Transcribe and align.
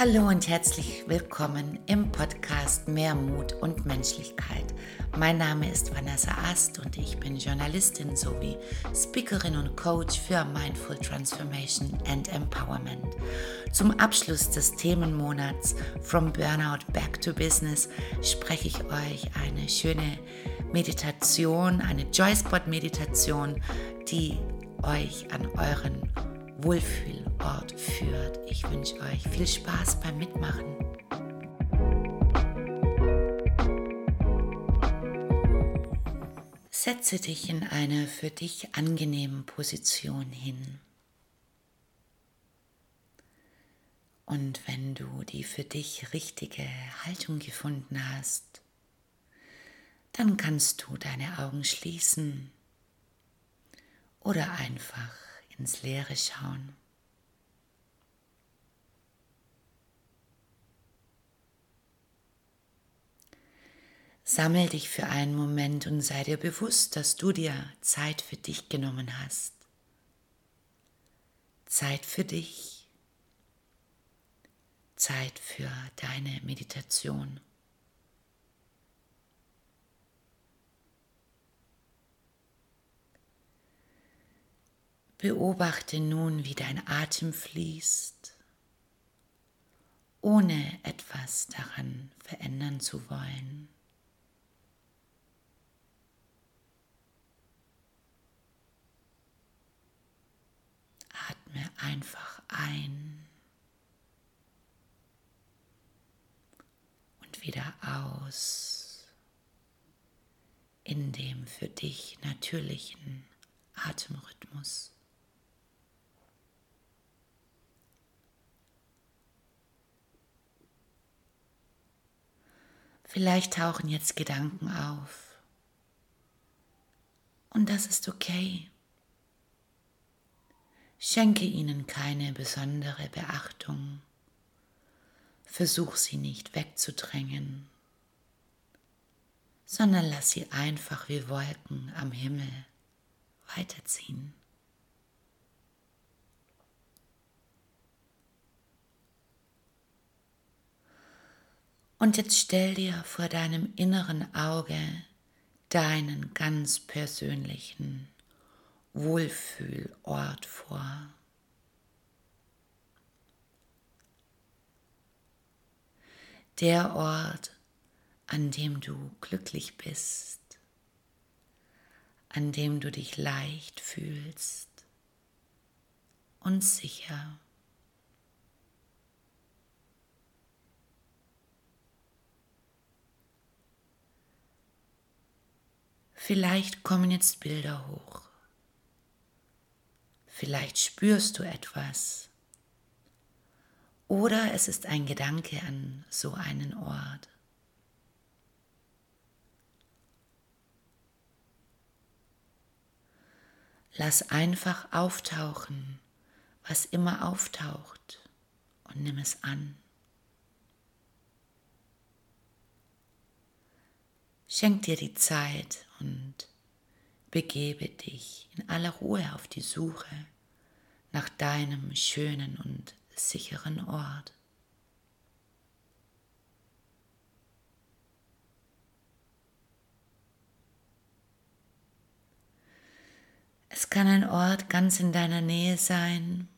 Hallo 0.00 0.28
und 0.28 0.48
herzlich 0.48 1.04
willkommen 1.08 1.78
im 1.84 2.10
Podcast 2.10 2.88
Mehr 2.88 3.14
Mut 3.14 3.52
und 3.60 3.84
Menschlichkeit. 3.84 4.64
Mein 5.18 5.36
Name 5.36 5.70
ist 5.70 5.94
Vanessa 5.94 6.30
Ast 6.50 6.78
und 6.78 6.96
ich 6.96 7.18
bin 7.18 7.36
Journalistin 7.36 8.16
sowie 8.16 8.56
Speakerin 8.94 9.58
und 9.58 9.76
Coach 9.76 10.18
für 10.18 10.42
Mindful 10.42 10.96
Transformation 10.96 11.98
and 12.10 12.32
Empowerment. 12.32 13.14
Zum 13.72 13.90
Abschluss 14.00 14.48
des 14.48 14.74
Themenmonats 14.74 15.74
From 16.00 16.32
Burnout 16.32 16.90
Back 16.94 17.20
to 17.20 17.34
Business 17.34 17.90
spreche 18.22 18.68
ich 18.68 18.82
euch 18.84 19.30
eine 19.44 19.68
schöne 19.68 20.18
Meditation, 20.72 21.82
eine 21.82 22.06
Joyspot-Meditation, 22.10 23.60
die 24.10 24.38
euch 24.82 25.26
an 25.30 25.46
euren 25.58 26.10
Wohlfühlort 27.40 27.80
führt. 27.80 28.50
Ich 28.50 28.68
wünsche 28.70 29.00
euch 29.00 29.22
viel 29.28 29.46
Spaß 29.46 30.00
beim 30.00 30.18
Mitmachen. 30.18 30.76
Setze 36.70 37.18
dich 37.18 37.48
in 37.48 37.62
eine 37.64 38.06
für 38.06 38.30
dich 38.30 38.74
angenehme 38.74 39.42
Position 39.42 40.30
hin. 40.30 40.80
Und 44.24 44.60
wenn 44.66 44.94
du 44.94 45.24
die 45.24 45.44
für 45.44 45.64
dich 45.64 46.12
richtige 46.12 46.66
Haltung 47.04 47.38
gefunden 47.38 48.00
hast, 48.14 48.60
dann 50.12 50.36
kannst 50.36 50.84
du 50.84 50.96
deine 50.96 51.38
Augen 51.38 51.64
schließen 51.64 52.50
oder 54.20 54.52
einfach 54.52 55.14
ins 55.58 55.82
Leere 55.82 56.16
schauen. 56.16 56.76
Sammel 64.32 64.68
dich 64.68 64.88
für 64.88 65.06
einen 65.08 65.34
Moment 65.34 65.88
und 65.88 66.02
sei 66.02 66.22
dir 66.22 66.36
bewusst, 66.36 66.94
dass 66.94 67.16
du 67.16 67.32
dir 67.32 67.52
Zeit 67.80 68.22
für 68.22 68.36
dich 68.36 68.68
genommen 68.68 69.18
hast. 69.18 69.52
Zeit 71.66 72.06
für 72.06 72.24
dich. 72.24 72.86
Zeit 74.94 75.36
für 75.40 75.68
deine 75.96 76.40
Meditation. 76.44 77.40
Beobachte 85.18 85.98
nun, 85.98 86.44
wie 86.44 86.54
dein 86.54 86.86
Atem 86.86 87.32
fließt, 87.32 88.32
ohne 90.20 90.78
etwas 90.84 91.48
daran 91.48 92.12
verändern 92.22 92.78
zu 92.78 93.10
wollen. 93.10 93.68
Atme 101.50 101.70
einfach 101.78 102.42
ein 102.48 103.26
und 107.22 107.42
wieder 107.42 107.74
aus 107.82 109.04
in 110.84 111.12
dem 111.12 111.46
für 111.46 111.68
dich 111.68 112.18
natürlichen 112.22 113.24
Atemrhythmus. 113.74 114.92
Vielleicht 123.04 123.54
tauchen 123.54 123.88
jetzt 123.88 124.14
Gedanken 124.14 124.70
auf. 124.70 125.36
Und 127.50 127.68
das 127.68 127.86
ist 127.86 128.08
okay. 128.08 128.69
Schenke 131.02 131.46
ihnen 131.46 131.86
keine 131.86 132.34
besondere 132.34 133.08
Beachtung. 133.08 134.02
Versuch 135.46 135.96
sie 135.96 136.18
nicht 136.18 136.54
wegzudrängen, 136.54 137.66
sondern 139.64 140.10
lass 140.10 140.32
sie 140.32 140.52
einfach 140.52 141.08
wie 141.08 141.26
Wolken 141.30 141.90
am 141.96 142.12
Himmel 142.12 142.52
weiterziehen. 143.56 144.34
Und 151.98 152.18
jetzt 152.18 152.38
stell 152.38 152.74
dir 152.74 153.02
vor 153.04 153.30
deinem 153.30 153.72
inneren 153.76 154.34
Auge 154.34 154.78
deinen 155.70 156.34
ganz 156.34 156.78
persönlichen 156.78 158.06
Wohlfühlort 158.92 160.46
vor. 160.46 161.12
Der 166.58 166.94
Ort, 166.94 167.56
an 168.26 168.50
dem 168.50 168.80
du 168.80 169.10
glücklich 169.20 169.76
bist, 169.76 170.40
an 172.28 172.52
dem 172.52 172.80
du 172.80 172.90
dich 172.90 173.16
leicht 173.16 173.80
fühlst 173.80 174.68
und 176.40 176.62
sicher. 176.62 177.38
Vielleicht 186.14 186.82
kommen 186.82 187.10
jetzt 187.10 187.40
Bilder 187.40 187.88
hoch. 187.88 188.29
Vielleicht 190.40 190.78
spürst 190.78 191.38
du 191.38 191.42
etwas. 191.42 192.30
Oder 194.08 194.54
es 194.54 194.68
ist 194.68 194.86
ein 194.86 195.04
Gedanke 195.04 195.60
an 195.60 196.06
so 196.08 196.32
einen 196.32 196.72
Ort. 196.78 197.28
Lass 203.96 204.30
einfach 204.30 204.90
auftauchen, 204.94 206.00
was 206.66 206.86
immer 206.86 207.28
auftaucht, 207.28 208.26
und 208.84 209.02
nimm 209.02 209.18
es 209.18 209.42
an. 209.42 209.76
Schenk 214.48 214.84
dir 214.84 214.96
die 214.96 215.12
Zeit 215.12 215.84
und 215.98 216.48
begebe 217.30 217.88
dich 217.88 218.48
in 218.56 218.68
aller 218.68 218.90
Ruhe 218.90 219.34
auf 219.34 219.46
die 219.48 219.60
Suche 219.60 220.26
nach 221.12 221.28
deinem 221.28 221.94
schönen 221.94 222.56
und 222.64 222.94
sicheren 223.14 223.84
Ort. 223.88 224.32
Es 233.68 233.88
kann 233.88 234.06
ein 234.06 234.28
Ort 234.28 234.68
ganz 234.68 235.00
in 235.00 235.12
deiner 235.12 235.40
Nähe 235.40 235.78
sein 235.78 236.48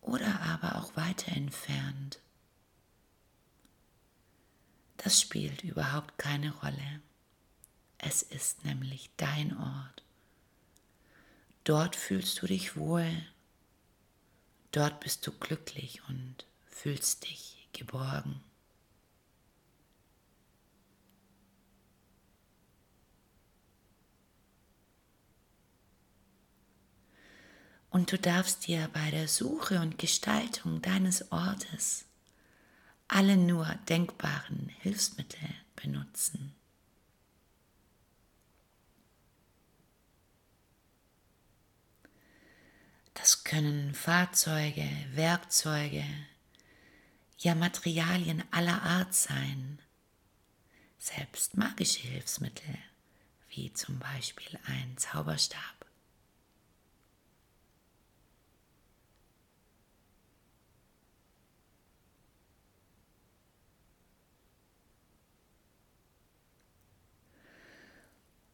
oder 0.00 0.40
aber 0.42 0.76
auch 0.76 0.96
weiter 0.96 1.32
entfernt. 1.32 2.20
Das 4.96 5.20
spielt 5.20 5.62
überhaupt 5.62 6.18
keine 6.18 6.52
Rolle. 6.56 7.00
Es 7.98 8.22
ist 8.22 8.64
nämlich 8.64 9.10
dein 9.16 9.56
Ort. 9.56 10.02
Dort 11.64 11.96
fühlst 11.96 12.40
du 12.42 12.46
dich 12.46 12.76
wohl. 12.76 13.10
Dort 14.70 15.00
bist 15.00 15.26
du 15.26 15.32
glücklich 15.32 16.02
und 16.08 16.44
fühlst 16.66 17.24
dich 17.24 17.68
geborgen. 17.72 18.40
Und 27.90 28.12
du 28.12 28.18
darfst 28.18 28.66
dir 28.66 28.90
bei 28.92 29.10
der 29.10 29.26
Suche 29.26 29.80
und 29.80 29.98
Gestaltung 29.98 30.82
deines 30.82 31.32
Ortes 31.32 32.04
alle 33.08 33.36
nur 33.36 33.66
denkbaren 33.88 34.68
Hilfsmittel 34.80 35.48
benutzen. 35.76 36.54
können 43.46 43.94
Fahrzeuge, 43.94 44.88
Werkzeuge, 45.12 46.04
ja 47.38 47.54
Materialien 47.54 48.42
aller 48.50 48.82
Art 48.82 49.14
sein, 49.14 49.78
selbst 50.98 51.56
magische 51.56 52.00
Hilfsmittel, 52.00 52.76
wie 53.50 53.72
zum 53.72 54.00
Beispiel 54.00 54.58
ein 54.66 54.98
Zauberstab. 54.98 55.60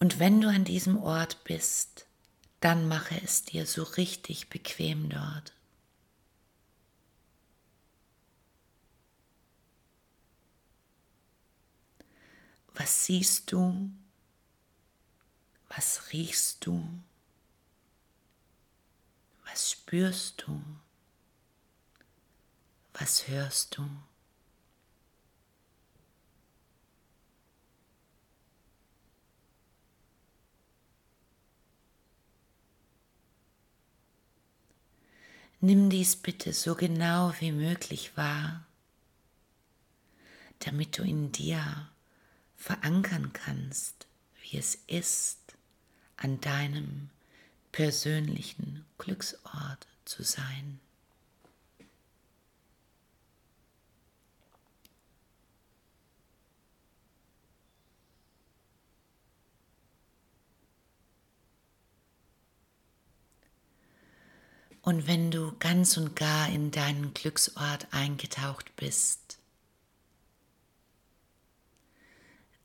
Und 0.00 0.18
wenn 0.18 0.40
du 0.40 0.48
an 0.48 0.64
diesem 0.64 1.00
Ort 1.00 1.44
bist, 1.44 2.09
dann 2.60 2.86
mache 2.88 3.20
es 3.22 3.42
dir 3.44 3.66
so 3.66 3.82
richtig 3.82 4.48
bequem 4.48 5.08
dort. 5.08 5.54
Was 12.74 13.04
siehst 13.04 13.52
du? 13.52 13.90
Was 15.68 16.12
riechst 16.12 16.64
du? 16.66 16.82
Was 19.44 19.70
spürst 19.70 20.44
du? 20.46 20.62
Was 22.94 23.28
hörst 23.28 23.76
du? 23.76 23.88
Nimm 35.62 35.90
dies 35.90 36.16
bitte 36.16 36.54
so 36.54 36.74
genau 36.74 37.34
wie 37.38 37.52
möglich 37.52 38.16
wahr, 38.16 38.64
damit 40.60 40.96
du 40.96 41.02
in 41.02 41.32
dir 41.32 41.90
verankern 42.56 43.34
kannst, 43.34 44.06
wie 44.42 44.56
es 44.56 44.76
ist, 44.86 45.38
an 46.16 46.40
deinem 46.40 47.10
persönlichen 47.72 48.86
Glücksort 48.96 49.86
zu 50.06 50.22
sein. 50.22 50.80
Und 64.90 65.06
wenn 65.06 65.30
du 65.30 65.56
ganz 65.60 65.96
und 65.98 66.16
gar 66.16 66.48
in 66.48 66.72
deinen 66.72 67.14
Glücksort 67.14 67.86
eingetaucht 67.92 68.74
bist, 68.74 69.38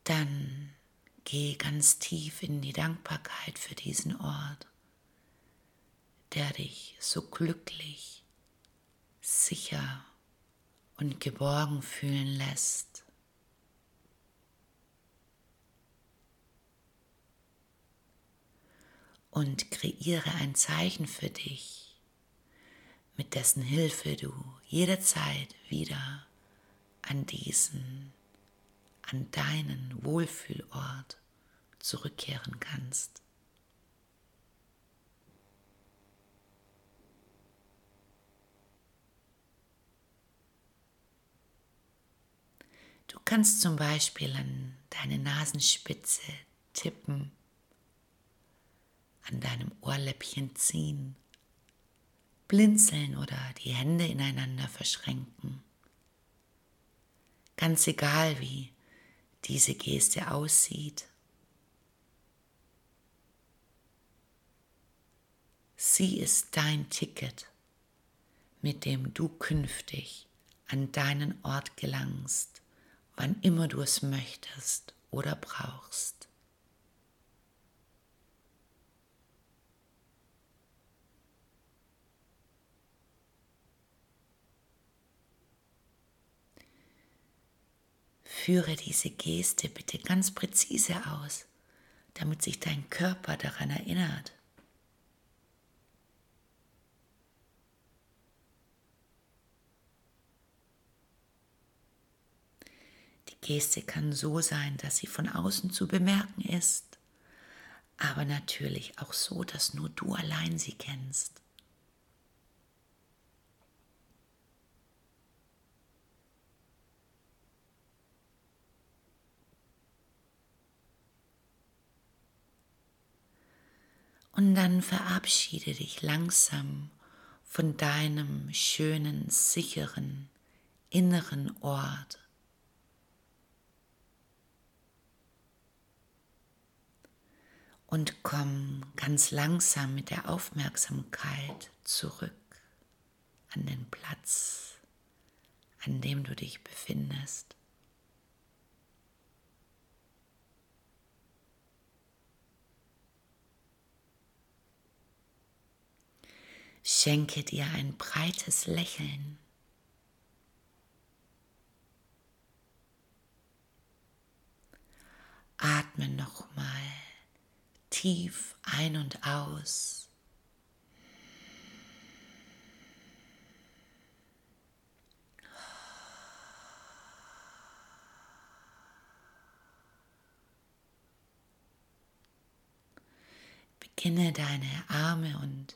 dann 0.06 0.74
geh 1.24 1.54
ganz 1.54 2.00
tief 2.00 2.42
in 2.42 2.62
die 2.62 2.74
Dankbarkeit 2.74 3.60
für 3.60 3.75
diesen 3.75 4.19
Ort, 4.19 4.66
der 6.33 6.51
dich 6.54 6.98
so 7.00 7.22
glücklich, 7.22 8.24
sicher 9.22 10.04
und 10.98 11.19
geborgen 11.19 11.83
fühlen 11.83 12.39
lässt. 12.39 13.06
Und 19.30 19.69
kreiere 19.69 20.31
ein 20.39 20.56
Zeichen 20.56 21.06
für 21.06 21.30
dich, 21.30 21.84
mit 23.17 23.35
dessen 23.35 23.62
Hilfe 23.62 24.15
du 24.15 24.33
jederzeit 24.67 25.56
wieder 25.69 26.25
an 27.01 27.25
diesen, 27.25 28.12
an 29.03 29.29
deinen 29.31 29.94
Wohlfühlort 30.03 31.17
zurückkehren 31.79 32.59
kannst. 32.59 33.21
Du 43.07 43.19
kannst 43.23 43.62
zum 43.62 43.75
Beispiel 43.75 44.35
an 44.35 44.75
deine 44.89 45.19
Nasenspitze 45.19 46.21
tippen, 46.73 47.31
an 49.27 49.39
deinem 49.39 49.71
Ohrläppchen 49.81 50.56
ziehen 50.56 51.15
blinzeln 52.47 53.18
oder 53.18 53.38
die 53.63 53.71
Hände 53.71 54.06
ineinander 54.06 54.68
verschränken. 54.68 55.63
Ganz 57.57 57.88
egal, 57.88 58.39
wie 58.39 58.71
diese 59.45 59.75
Geste 59.75 60.31
aussieht. 60.31 61.07
Sie 65.77 66.19
ist 66.19 66.57
dein 66.57 66.89
Ticket, 66.89 67.47
mit 68.62 68.86
dem 68.86 69.13
du 69.13 69.30
künftig 69.30 70.27
an 70.68 70.91
deinen 70.91 71.38
Ort 71.44 71.77
gelangst, 71.77 72.62
wann 73.15 73.39
immer 73.41 73.68
du 73.68 73.81
es 73.81 74.01
möchtest 74.01 74.94
oder 75.12 75.36
brauchst. 75.36 76.25
Führe 88.37 88.75
diese 88.75 89.09
Geste 89.09 89.69
bitte 89.69 89.97
ganz 89.97 90.29
präzise 90.29 90.95
aus, 91.07 91.45
damit 92.13 92.43
sich 92.43 92.59
dein 92.59 92.87
Körper 92.91 93.37
daran 93.37 93.71
erinnert. 93.71 94.33
Die 103.29 103.41
Geste 103.41 103.81
kann 103.81 104.13
so 104.13 104.41
sein, 104.41 104.77
dass 104.77 104.97
sie 104.97 105.07
von 105.07 105.27
außen 105.27 105.71
zu 105.71 105.88
bemerken 105.88 106.41
ist, 106.41 106.99
aber 107.97 108.25
natürlich 108.25 108.99
auch 108.99 109.13
so, 109.13 109.43
dass 109.43 109.73
nur 109.73 109.89
du 109.89 110.13
allein 110.13 110.59
sie 110.59 110.73
kennst. 110.73 111.41
Und 124.35 124.53
dann 124.53 124.81
verabschiede 124.81 125.73
dich 125.73 126.01
langsam 126.01 126.89
von 127.43 127.77
deinem 127.77 128.53
schönen, 128.53 129.29
sicheren, 129.29 130.29
inneren 130.89 131.55
Ort. 131.62 132.19
Und 137.88 138.24
komm 138.24 138.83
ganz 138.98 139.31
langsam 139.31 139.95
mit 139.95 140.10
der 140.10 140.27
Aufmerksamkeit 140.27 141.71
zurück 141.86 142.33
an 143.53 143.65
den 143.65 143.89
Platz, 143.89 144.74
an 145.86 146.01
dem 146.01 146.25
du 146.25 146.36
dich 146.36 146.62
befindest. 146.62 147.55
Schenke 156.88 157.42
dir 157.42 157.65
ein 157.74 157.98
breites 157.98 158.68
Lächeln. 158.68 159.39
Atme 165.58 166.10
nochmal 166.10 166.63
tief 167.89 168.56
ein 168.62 168.98
und 168.98 169.25
aus. 169.25 170.10
Beginne 183.80 184.32
deine 184.34 184.84
Arme 184.88 185.39
und 185.42 185.75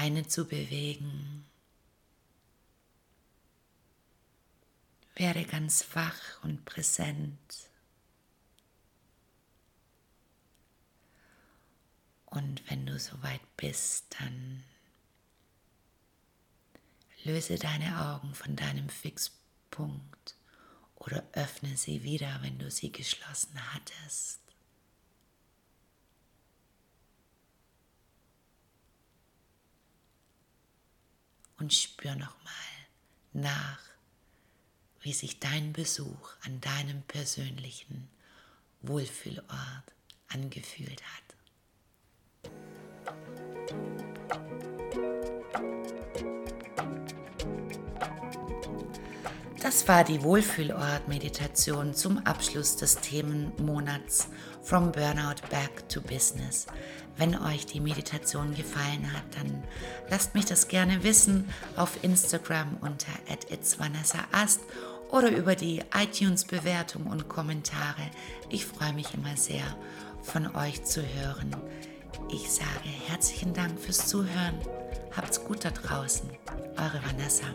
Beine 0.00 0.26
zu 0.26 0.46
bewegen. 0.46 1.44
Werde 5.14 5.44
ganz 5.44 5.84
wach 5.92 6.42
und 6.42 6.64
präsent. 6.64 7.68
Und 12.24 12.62
wenn 12.70 12.86
du 12.86 12.98
soweit 12.98 13.42
bist, 13.58 14.06
dann 14.18 14.64
löse 17.24 17.56
deine 17.56 18.00
Augen 18.00 18.34
von 18.34 18.56
deinem 18.56 18.88
Fixpunkt 18.88 20.34
oder 20.94 21.22
öffne 21.32 21.76
sie 21.76 22.02
wieder, 22.04 22.38
wenn 22.40 22.58
du 22.58 22.70
sie 22.70 22.90
geschlossen 22.90 23.60
hattest. 23.74 24.40
Und 31.60 31.72
spür 31.72 32.14
nochmal 32.16 32.54
nach, 33.32 33.80
wie 35.02 35.12
sich 35.12 35.38
dein 35.38 35.72
Besuch 35.72 36.32
an 36.42 36.60
deinem 36.60 37.02
persönlichen 37.02 38.08
Wohlfühlort 38.82 39.94
angefühlt 40.28 41.02
hat. 41.02 41.29
Das 49.70 49.86
war 49.86 50.02
die 50.02 50.24
Wohlfühlort-Meditation 50.24 51.94
zum 51.94 52.18
Abschluss 52.26 52.74
des 52.74 52.96
Themenmonats 52.96 54.26
From 54.64 54.90
Burnout 54.90 55.46
Back 55.48 55.88
to 55.88 56.00
Business. 56.00 56.66
Wenn 57.16 57.40
euch 57.40 57.66
die 57.66 57.78
Meditation 57.78 58.52
gefallen 58.56 59.12
hat, 59.12 59.22
dann 59.36 59.62
lasst 60.10 60.34
mich 60.34 60.44
das 60.44 60.66
gerne 60.66 61.04
wissen 61.04 61.48
auf 61.76 62.02
Instagram 62.02 62.78
unter 62.80 63.12
@itsvanessaast 63.48 64.60
oder 65.12 65.30
über 65.30 65.54
die 65.54 65.84
iTunes-Bewertung 65.94 67.06
und 67.06 67.28
Kommentare. 67.28 68.10
Ich 68.48 68.66
freue 68.66 68.92
mich 68.92 69.14
immer 69.14 69.36
sehr, 69.36 69.62
von 70.20 70.52
euch 70.56 70.82
zu 70.82 71.00
hören. 71.00 71.54
Ich 72.28 72.50
sage 72.50 72.88
herzlichen 73.06 73.54
Dank 73.54 73.78
fürs 73.78 74.08
Zuhören. 74.08 74.58
Habt's 75.16 75.44
gut 75.44 75.64
da 75.64 75.70
draußen. 75.70 76.28
Eure 76.76 77.00
Vanessa. 77.06 77.46